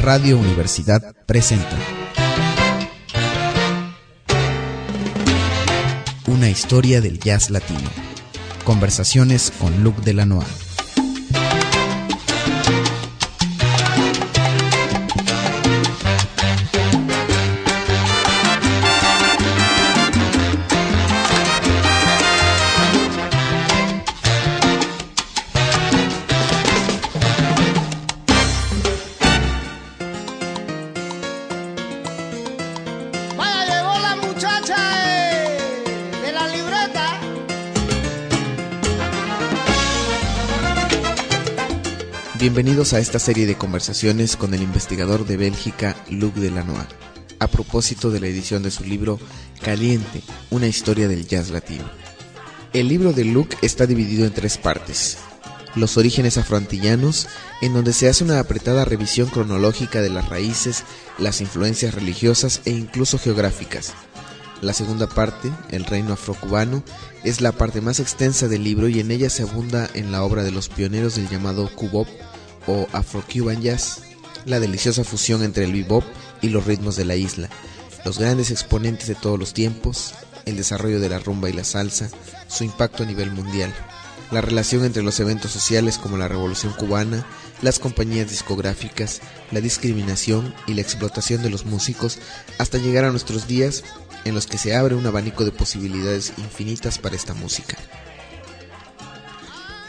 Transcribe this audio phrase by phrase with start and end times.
[0.00, 1.76] Radio Universidad presenta
[6.26, 7.90] Una historia del jazz latino.
[8.64, 10.69] Conversaciones con Luc Delanois.
[42.52, 46.84] Bienvenidos a esta serie de conversaciones con el investigador de Bélgica Luc Delanois,
[47.38, 49.20] a propósito de la edición de su libro
[49.62, 50.20] Caliente,
[50.50, 51.88] una historia del jazz latino.
[52.72, 55.18] El libro de Luc está dividido en tres partes.
[55.76, 57.28] Los orígenes afroantillanos,
[57.62, 60.82] en donde se hace una apretada revisión cronológica de las raíces,
[61.18, 63.92] las influencias religiosas e incluso geográficas.
[64.60, 66.82] La segunda parte, el reino afrocubano,
[67.22, 70.42] es la parte más extensa del libro y en ella se abunda en la obra
[70.42, 72.08] de los pioneros del llamado cubop
[72.66, 74.02] o afro-cuban jazz,
[74.44, 76.04] la deliciosa fusión entre el bebop
[76.40, 77.48] y los ritmos de la isla,
[78.04, 80.14] los grandes exponentes de todos los tiempos,
[80.46, 82.08] el desarrollo de la rumba y la salsa,
[82.48, 83.72] su impacto a nivel mundial,
[84.30, 87.26] la relación entre los eventos sociales como la Revolución cubana,
[87.62, 89.20] las compañías discográficas,
[89.50, 92.18] la discriminación y la explotación de los músicos,
[92.58, 93.82] hasta llegar a nuestros días
[94.24, 97.76] en los que se abre un abanico de posibilidades infinitas para esta música.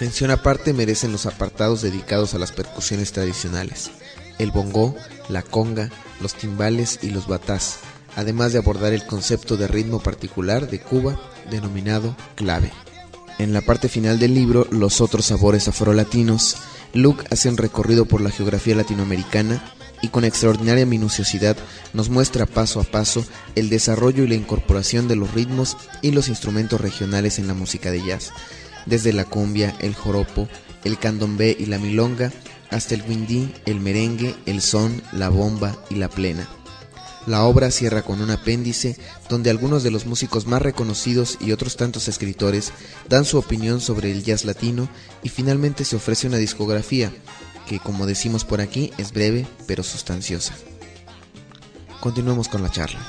[0.01, 3.91] Mención aparte merecen los apartados dedicados a las percusiones tradicionales,
[4.39, 4.95] el bongó,
[5.29, 7.78] la conga, los timbales y los batás,
[8.16, 12.72] además de abordar el concepto de ritmo particular de Cuba denominado clave.
[13.38, 16.57] En la parte final del libro, Los otros sabores afrolatinos,
[16.95, 19.63] Luke hace un recorrido por la geografía latinoamericana
[20.01, 21.57] y con extraordinaria minuciosidad
[21.94, 23.23] nos muestra paso a paso
[23.53, 27.91] el desarrollo y la incorporación de los ritmos y los instrumentos regionales en la música
[27.91, 28.31] de jazz,
[28.86, 30.47] desde la cumbia, el joropo,
[30.84, 32.31] el candombe y la milonga,
[32.69, 36.47] hasta el windí, el merengue, el son, la bomba y la plena.
[37.28, 38.97] La obra cierra con un apéndice
[39.30, 42.74] donde algunos de los músicos más reconocidos y otros tantos escritores
[43.09, 44.90] dan su opinión sobre el jazz latino
[45.22, 47.12] y finalmente se ofrece una discografía
[47.68, 50.56] que, como decimos por aquí, es breve pero sustanciosa.
[52.00, 53.00] Continuemos con la charla.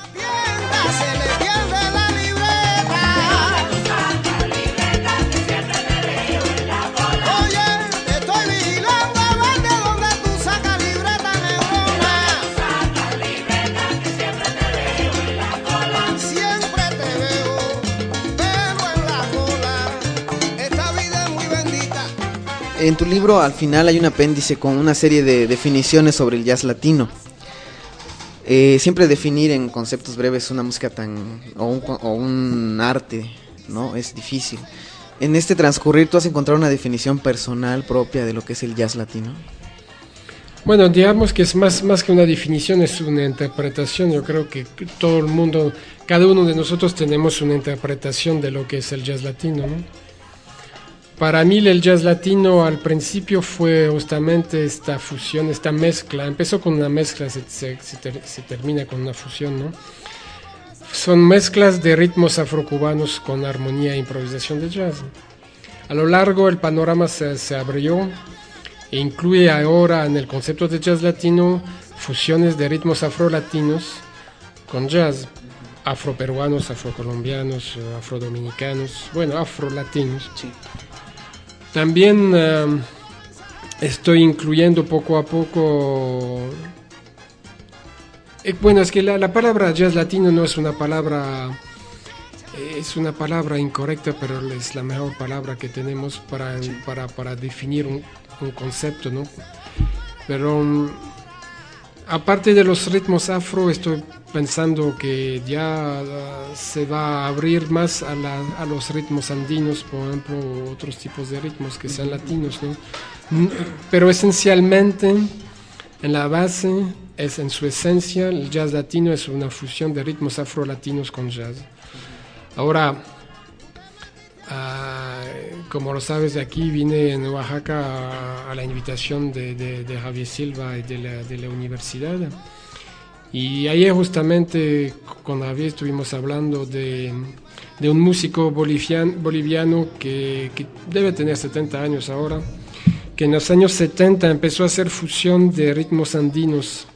[22.83, 26.43] En tu libro al final hay un apéndice con una serie de definiciones sobre el
[26.43, 27.07] jazz latino.
[28.45, 33.31] Eh, siempre definir en conceptos breves una música tan o un, o un arte,
[33.69, 33.95] ¿no?
[33.95, 34.59] Es difícil.
[35.21, 38.75] En este transcurrir tú has encontrado una definición personal propia de lo que es el
[38.75, 39.33] jazz latino.
[40.65, 44.11] Bueno, digamos que es más, más que una definición, es una interpretación.
[44.11, 44.65] Yo creo que
[44.99, 45.71] todo el mundo,
[46.05, 49.67] cada uno de nosotros tenemos una interpretación de lo que es el jazz latino.
[49.67, 50.02] ¿no?
[51.23, 56.25] Para mí el jazz latino al principio fue justamente esta fusión, esta mezcla.
[56.25, 59.57] Empezó con una mezcla, se, se- se ter- se termina con una fusión.
[59.57, 59.71] ¿no?
[60.91, 64.95] Son mezclas de ritmos afrocubanos con armonía e improvisación de jazz.
[65.87, 68.09] A lo largo el panorama se, abrió
[68.91, 71.63] e incluye ahora en el concepto de jazz latino
[71.95, 73.93] fusiones de ritmos afrolatinos
[74.69, 75.29] con jazz,
[75.85, 80.29] afroperuanos, afrocolombianos, afrodominicanos, bueno, afrolatinos.
[81.73, 82.65] También eh,
[83.81, 86.39] estoy incluyendo poco a poco...
[88.43, 91.49] eh, bueno, es que la, la palabra jazz latino no es una palabra...
[92.57, 97.35] eh, Es una palabra incorrecta, pero es la mejor palabra que tenemos para, para, para
[97.35, 98.03] definir un,
[98.41, 99.23] un concepto, ¿no?
[100.27, 100.89] Pero mm,
[102.07, 108.03] aparte de los ritmos afro, estoy pensando que ya uh, se va a abrir más
[108.03, 112.75] a, los ritmos andinos, por ejemplo, otros tipos de ritmos que sean latinos, ¿no?
[113.91, 115.15] Pero esencialmente,
[116.01, 116.71] en la base,
[117.17, 121.57] es en su esencia, el jazz latino es una fusión de ritmos afro-latinos con jazz.
[122.55, 122.95] Ahora,
[124.49, 125.23] ah,
[125.69, 127.79] como lo sabes, de aquí vine en Oaxaca
[128.47, 132.17] a, a la invitación de, de- de Javier Silva y de la, de la universidad.
[133.31, 134.93] Y ayer justamente
[135.23, 137.11] con Javier estuvimos hablando de,
[137.79, 142.39] de un músico bolivian- boliviano que, que debe tener 70 años ahora,
[143.15, 146.87] que en los años 70 empezó a hacer fusión de ritmos andinos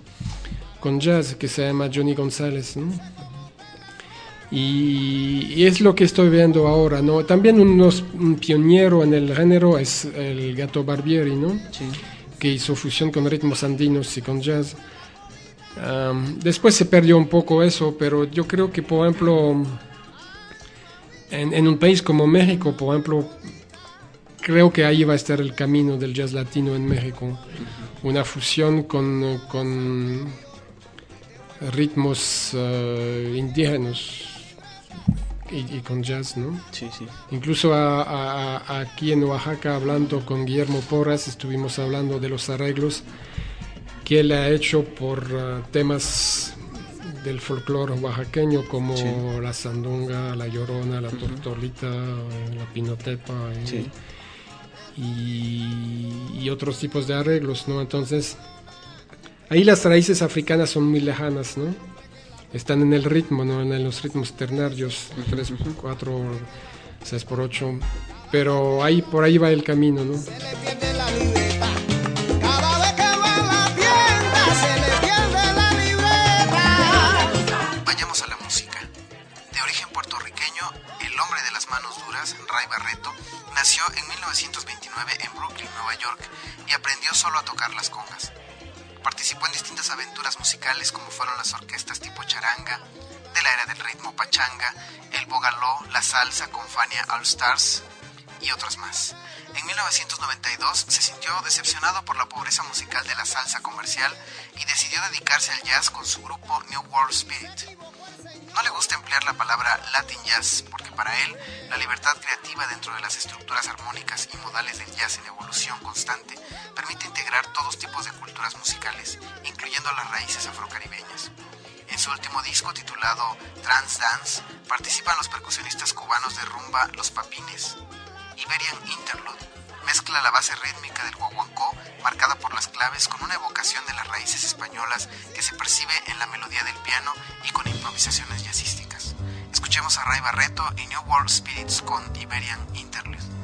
[0.80, 2.78] con jazz, que se llama Johnny González.
[2.78, 2.92] ¿no?
[4.50, 7.26] Y, y es lo que estoy viendo ahora, ¿no?
[7.26, 11.60] También unos- un pionero en el género es el Gato Barbieri, ¿no?
[12.40, 14.76] Que hizo fusión con ritmos andinos y con jazz.
[15.84, 19.64] Am, después se perdió un poco eso, pero yo creo que, por ejemplo,
[21.30, 23.30] en, en un país como México, por ejemplo,
[24.42, 27.38] creo que ahí va a estar el camino del jazz latino en México.
[28.04, 30.26] Una fusión con, con
[31.74, 34.37] ritmos eh, indígenas
[35.52, 36.60] y, y con jazz, ¿no?
[36.72, 37.06] Sí, sí.
[37.32, 42.50] Incluso a- a- a- aquí en Oaxaca, hablando con Guillermo Porras, estuvimos hablando de los
[42.50, 43.04] arreglos
[44.04, 46.54] que él ha hecho por ah, temas
[47.24, 49.04] del folclore oaxaqueño como Sí.
[49.42, 53.90] la sandunga, la llorona, la tortolita, eh, la pinotepa eh, Sí.
[54.98, 57.82] y, y otros tipos de arreglos, ¿no?
[57.82, 58.38] Entonces,
[59.50, 61.74] ahí las raíces africanas son muy lejanas, ¿no?
[62.54, 63.62] Están en el ritmo, ¿no?
[63.62, 66.40] En los ritmos ternarios, 3, 4,
[67.04, 67.80] 6 por 8.
[68.32, 70.18] Pero ahí, por ahí va el camino, ¿no?
[70.18, 71.68] Se le pierde la libreta.
[72.42, 76.64] Cada vez que va a la tienda se le pierde la libreta.
[77.86, 78.80] Vayamos a la música.
[79.54, 80.72] De origen puertorriqueño,
[81.02, 83.12] el hombre de las manos duras, Ray Barreto,
[83.56, 86.20] nació en 1929 en Brooklyn, Nueva York,
[86.68, 88.32] y aprendió solo a tocar las congas.
[89.08, 92.78] Participó en distintas aventuras musicales como fueron las orquestas tipo charanga,
[93.34, 94.74] de la era del ritmo pachanga,
[95.14, 97.84] el bogaló, la salsa con Fania All Stars
[98.42, 99.16] y otras más.
[99.56, 104.14] En 1992 se sintió decepcionado por la pobreza musical de la salsa comercial
[104.58, 107.80] y decidió dedicarse al jazz con su grupo New World Spirit.
[108.54, 111.38] No le gusta emplear la palabra Latin Jazz porque para él
[111.70, 116.36] la libertad creativa dentro de las estructuras armónicas y modales del jazz en evolución constante
[116.78, 121.32] permite integrar todos tipos de culturas musicales, incluyendo las raíces afrocaribeñas.
[121.88, 127.78] En su último disco titulado Trans Dance participan los percusionistas cubanos de rumba Los Papines.
[128.38, 129.50] Iberian Interlude
[129.88, 134.08] mezcla la base rítmica del guaguancó marcada por las claves con una evocación de las
[134.08, 137.12] raíces españolas que se percibe en la melodía del piano
[137.44, 139.16] y con improvisaciones jazzísticas.
[139.52, 143.37] Escuchemos a Ray Barreto y New World Spirits con Iberian Interlude.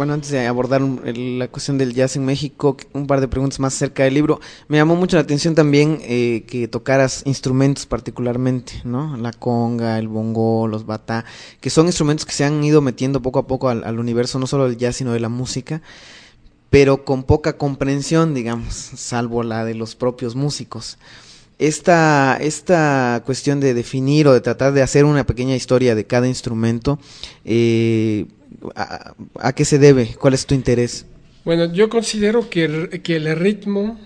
[0.00, 3.74] Bueno, antes de abordar la cuestión del jazz en México, un par de preguntas más
[3.74, 4.40] acerca del libro.
[4.66, 9.18] Me llamó mucho la atención también eh, que tocaras instrumentos particularmente, ¿no?
[9.18, 11.26] La conga, el bongo, los batá,
[11.60, 14.46] que son instrumentos que se han ido metiendo poco a poco al, al universo, no
[14.46, 15.82] solo del jazz, sino de la música,
[16.70, 20.96] pero con poca comprensión, digamos, salvo la de los propios músicos.
[21.58, 26.26] Esta, esta cuestión de definir o de tratar de hacer una pequeña historia de cada
[26.26, 26.98] instrumento,
[27.44, 28.24] eh,
[28.74, 30.16] a, a qué se debe?
[30.18, 31.06] ¿Cuál es tu interés?
[31.44, 33.98] Bueno, yo considero que, el- que el ritmo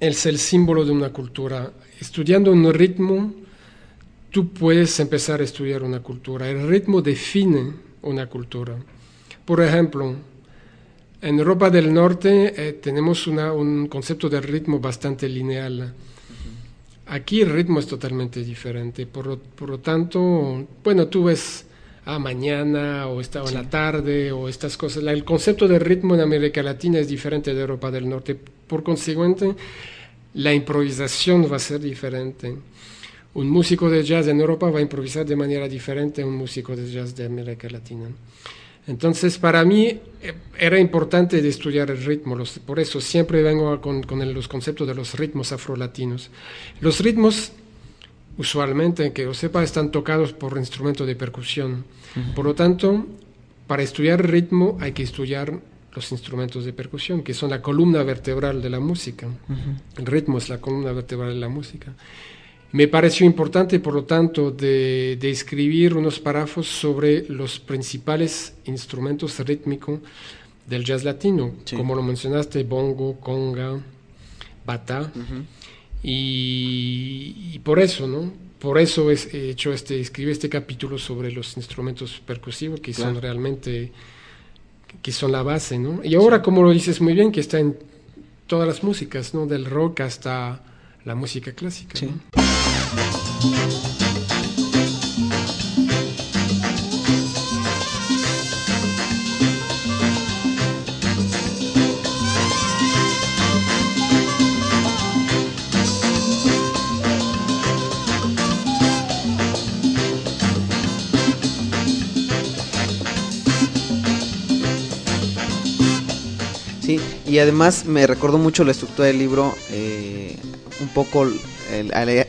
[0.00, 1.70] es el símbolo de una cultura.
[2.00, 3.32] Estudiando un ritmo,
[4.30, 6.48] tú puedes empezar a estudiar una cultura.
[6.48, 7.72] El ritmo define
[8.02, 8.76] una cultura.
[9.44, 10.14] Por ejemplo,
[11.22, 15.92] en Europa del Norte eh, tenemos una- un concepto de ritmo bastante lineal.
[17.06, 19.06] Aquí el ritmo es totalmente diferente.
[19.06, 21.66] Por, lo- por lo tanto, bueno, tú ves
[22.04, 25.02] a mañana o estaba en la tarde o estas cosas.
[25.02, 28.36] La- el concepto de ritmo en América Latina es diferente de Europa del Norte.
[28.66, 29.54] Por consiguiente,
[30.34, 32.54] la improvisación va a ser diferente.
[33.34, 36.74] Un músico de jazz en Europa va a improvisar de manera diferente a un músico
[36.74, 38.08] de jazz de América Latina.
[38.86, 40.00] Entonces, para mí eh,
[40.58, 44.88] era importante estudiar el ritmo, los- por eso siempre vengo con, con el- los conceptos
[44.88, 46.30] de los ritmos afrolatinos.
[46.80, 47.52] Los ritmos,
[48.38, 51.84] usualmente, que lo sepa, están tocados por instrumentos de percusión.
[52.34, 53.06] Por lo tanto,
[53.66, 55.60] para estudiar ritmo hay que estudiar
[55.94, 59.28] los instrumentos de percusión, que son la columna vertebral de la música.
[59.96, 61.92] El ritmo es la columna vertebral de la música.
[62.72, 69.40] Me pareció importante, por lo tanto, de, de escribir unos párrafos sobre los principales instrumentos
[69.40, 69.98] rítmicos
[70.68, 71.74] del jazz latino, Sí.
[71.74, 73.80] como lo mencionaste, bongo, conga,
[74.64, 75.10] bata,
[76.02, 78.32] y, y por eso, ¿no?
[78.58, 83.14] Por eso es- he hecho este, escribí este capítulo sobre los instrumentos percusivos, que Claro.
[83.14, 83.92] son realmente,
[85.02, 86.00] que son la base, ¿no?
[86.04, 87.76] Y ahora, como lo dices muy bien, que está en
[88.46, 89.46] todas las músicas, ¿no?
[89.46, 90.62] Del rock hasta
[91.04, 91.98] la música clásica.
[91.98, 92.06] Sí.
[92.06, 94.09] ¿no?
[116.90, 120.36] Sí, y además me recordó mucho la estructura del libro, eh,
[120.80, 121.24] un poco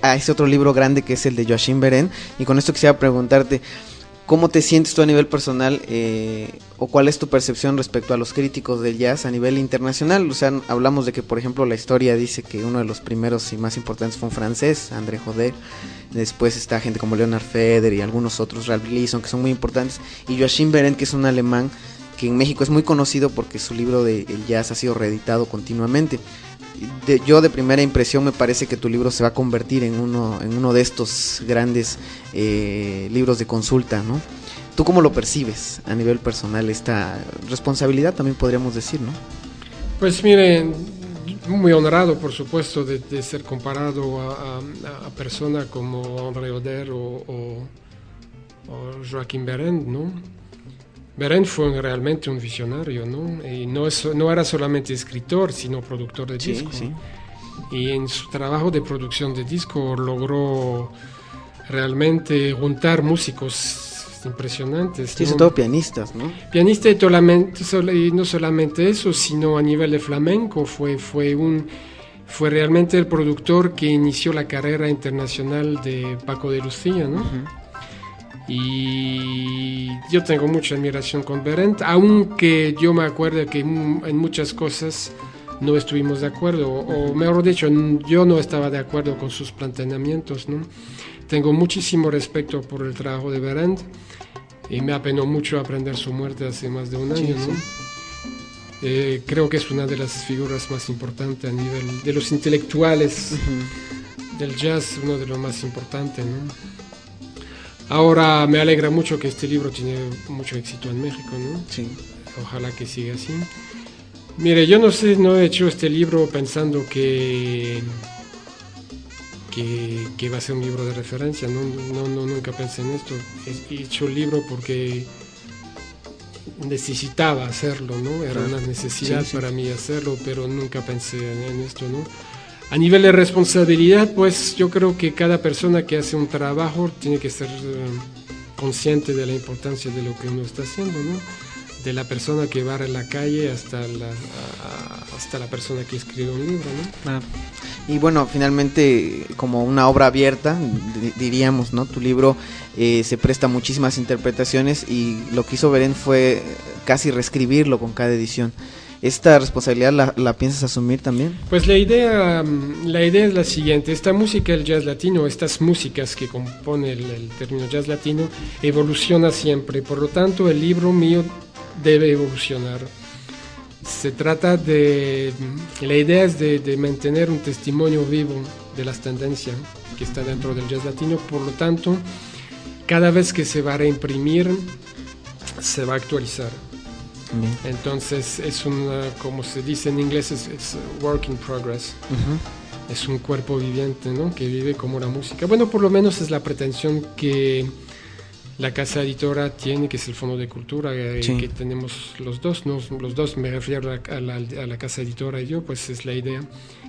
[0.04, 2.12] a ese otro libro grande que es el de Joachim Beren.
[2.38, 3.60] Y con esto quisiera preguntarte,
[4.28, 6.48] ¿cómo te sientes tú a nivel personal eh,
[6.78, 10.30] o cuál es tu percepción respecto a los críticos del jazz a nivel internacional?
[10.30, 13.52] O sea, hablamos de que, por ejemplo, la historia dice que uno de los primeros
[13.54, 15.56] y más importantes fue un francés, André Jodet.
[16.12, 20.00] Después está gente como Leonard Feder y algunos otros, Ralph Gleason, que son muy importantes.
[20.28, 21.72] Y Joachim Beren, que es un alemán
[22.22, 25.48] que en México es muy conocido porque su libro de El Jazz ha sido reeditado
[25.48, 26.20] continuamente.
[27.08, 30.00] De- yo de primera impresión me parece que tu libro se va a convertir en
[30.00, 31.98] uno, en uno de estos grandes
[32.34, 34.22] eh, libros de consulta, ¿no?
[34.76, 37.18] ¿Tú cómo lo percibes a nivel personal esta
[37.50, 39.12] responsabilidad también podríamos decir, ¿no?
[40.00, 40.74] Pues miren,
[41.48, 46.92] muy honrado, por supuesto, de, de ser comparado a, a, a personas como André Oder
[46.92, 47.68] o, o,
[48.68, 48.76] o
[49.10, 50.12] Joaquín Berend, ¿no?
[51.18, 53.46] Berend fue realmente un visionario, ¿no?
[53.48, 56.76] Y no, es, no era solamente escritor, sino productor de Sí, discos.
[56.76, 56.92] sí.
[57.72, 60.92] Y en su trabajo de producción de disco logró
[61.70, 63.88] realmente juntar músicos
[64.26, 65.12] impresionantes.
[65.12, 65.30] Sí, ¿no?
[65.30, 66.32] sobre todo pianistas, ¿no?
[66.52, 71.68] Pianista y no solamente eso, sino a nivel de flamenco fue, fue, un,
[72.26, 77.24] fue realmente el productor que inició la carrera internacional de Paco de Lucía, ¿no?
[78.54, 85.14] Y yo tengo mucha admiración con Berent, aunque yo me acuerdo que en muchas cosas
[85.62, 87.70] no estuvimos de acuerdo, o mejor dicho,
[88.10, 90.64] yo no estaba de acuerdo con sus planteamientos, ¿no?
[91.28, 93.80] Tengo muchísimo respeto por el trabajo de Berend
[94.70, 97.56] y me apenó mucho aprender su muerte hace más de un año, ¿no?
[98.82, 103.34] Eh, creo que es una de las figuras más importantes a nivel de los intelectuales
[104.38, 106.81] del jazz, uno de los más importantes, ¿no?
[107.92, 109.96] Ahora me alegra mucho que este libro tiene
[110.30, 111.62] mucho éxito en México, ¿no?
[111.70, 111.88] Sí.
[112.42, 113.34] Ojalá que siga así.
[114.38, 117.84] Mire, yo no sé, no he hecho este libro pensando que,
[119.54, 121.62] que, que va a ser un libro de referencia, no,
[121.94, 123.14] no, no nunca pensé en esto.
[123.46, 125.06] He he hecho el libro porque
[126.66, 128.24] necesitaba hacerlo, ¿no?
[128.24, 129.36] Era una necesidad Sí, sí.
[129.36, 132.04] para mí hacerlo, pero nunca pensé en, en esto, ¿no?
[132.72, 137.20] A nivel de responsabilidad, pues yo creo que cada persona que hace un trabajo tiene
[137.20, 137.86] que ser eh,
[138.56, 141.20] consciente de la importancia de lo que uno está haciendo, ¿no?
[141.84, 144.10] de la persona que en la calle hasta la,
[145.18, 146.66] hasta la persona que escribe un libro,
[147.06, 147.12] ¿no?
[147.12, 147.20] Ah,
[147.88, 150.58] Y bueno, finalmente, como una obra abierta,
[151.02, 151.86] di- diríamos, ¿no?
[151.86, 152.38] Tu libro
[152.78, 156.44] eh, se presta muchísimas interpretaciones y lo que hizo Beren fue
[156.86, 158.54] casi reescribirlo con cada edición.
[159.02, 161.36] ¿Esta responsabilidad la, la piensas asumir también?
[161.50, 165.60] Pues la idea, mm, la idea es la siguiente, esta música, el jazz latino, estas
[165.60, 168.30] músicas que compone el, término jazz latino,
[168.62, 171.24] evoluciona siempre, por lo tanto el libro mío
[171.84, 172.80] debe evolucionar.
[173.84, 178.36] Se trata de, mm, la idea es de, de mantener un testimonio vivo
[178.78, 179.56] de las tendencias
[179.98, 181.98] que está dentro del jazz latino, por lo tanto,
[182.86, 184.56] cada vez que se va a reimprimir,
[185.60, 186.52] se va a actualizar.
[187.64, 191.94] Entonces es una, como se dice en inglés, es, work in progress.
[192.90, 194.34] Es un cuerpo viviente, ¿no?
[194.36, 195.46] Que vive como la música.
[195.46, 197.66] Bueno, por lo menos es la pretensión que
[198.58, 201.38] la casa editora tiene, que es el Fondo de Cultura, eh, Sí.
[201.38, 202.80] que tenemos los dos, ¿no?
[203.00, 205.90] Los dos, me refiero a la, a la- a la casa editora y yo, pues
[205.90, 206.42] es la idea.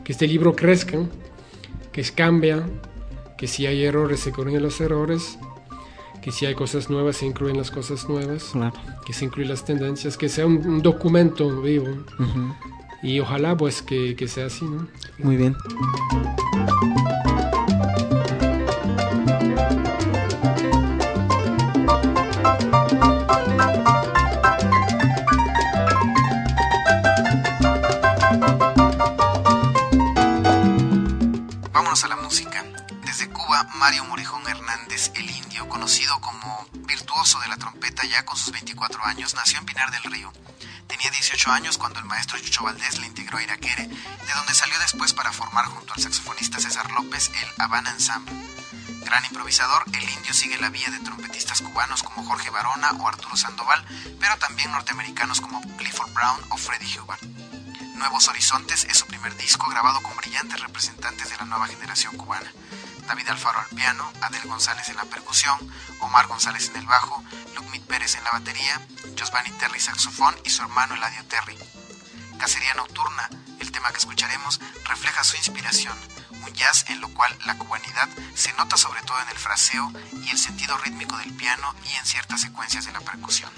[0.04, 0.98] Que este libro crezca,
[1.92, 2.68] que cambia,
[3.38, 5.38] que si hay errores se corrigen los errores,
[6.22, 8.72] que si hay cosas nuevas se incluyen las cosas nuevas Claro.
[9.04, 11.88] que se incluyan las tendencias, que sea un, un documento vivo
[13.02, 14.86] y ojalá pues que, que sea así, ¿no?
[15.18, 15.56] Muy bien.
[35.92, 39.90] Indio, conocido como virtuoso de la trompeta ya con sus 24 años, nació en Pinar
[39.90, 40.32] del Río.
[40.86, 44.78] Tenía 18 años cuando el maestro Chucho Valdés le integró a Iraquere, de donde salió
[44.78, 48.34] después para formar junto al saxofonista César López el Habana Ensemble.
[49.04, 53.36] Gran improvisador, el indio sigue la vía de trompetistas cubanos como Jorge Barona o Arturo
[53.36, 53.84] Sandoval,
[54.18, 57.20] pero también norteamericanos como Clifford Brown o Freddie Hubbard.
[57.96, 62.50] Nuevos Horizontes es su primer disco grabado con brillantes representantes de la nueva generación cubana.
[63.06, 65.58] David Alfaro al piano, Adel González en la percusión,
[66.00, 67.22] Omar González en el bajo,
[67.54, 68.80] Lucmit Pérez en la batería,
[69.18, 71.58] Josvani Terry saxofón y su hermano Eladio Terry.
[72.38, 73.28] Cacería Nocturna,
[73.60, 75.96] el tema que escucharemos, refleja su inspiración,
[76.44, 80.30] un jazz en lo cual la cubanidad se nota sobre todo en el fraseo y
[80.30, 83.50] el sentido rítmico del piano y en ciertas secuencias de la percusión.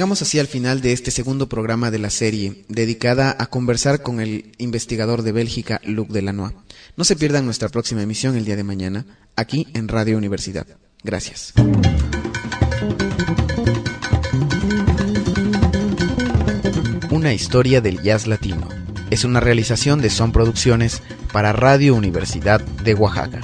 [0.00, 4.18] Llegamos así al final de este segundo programa de la serie, dedicada a conversar con
[4.18, 6.54] el investigador de Bélgica, Luc Delanois.
[6.96, 9.04] No se pierdan nuestra próxima emisión el día de mañana,
[9.36, 10.66] aquí en Radio Universidad.
[11.04, 11.52] Gracias.
[17.10, 18.70] Una historia del jazz latino.
[19.10, 23.42] Es una realización de Son Producciones para Radio Universidad de Oaxaca.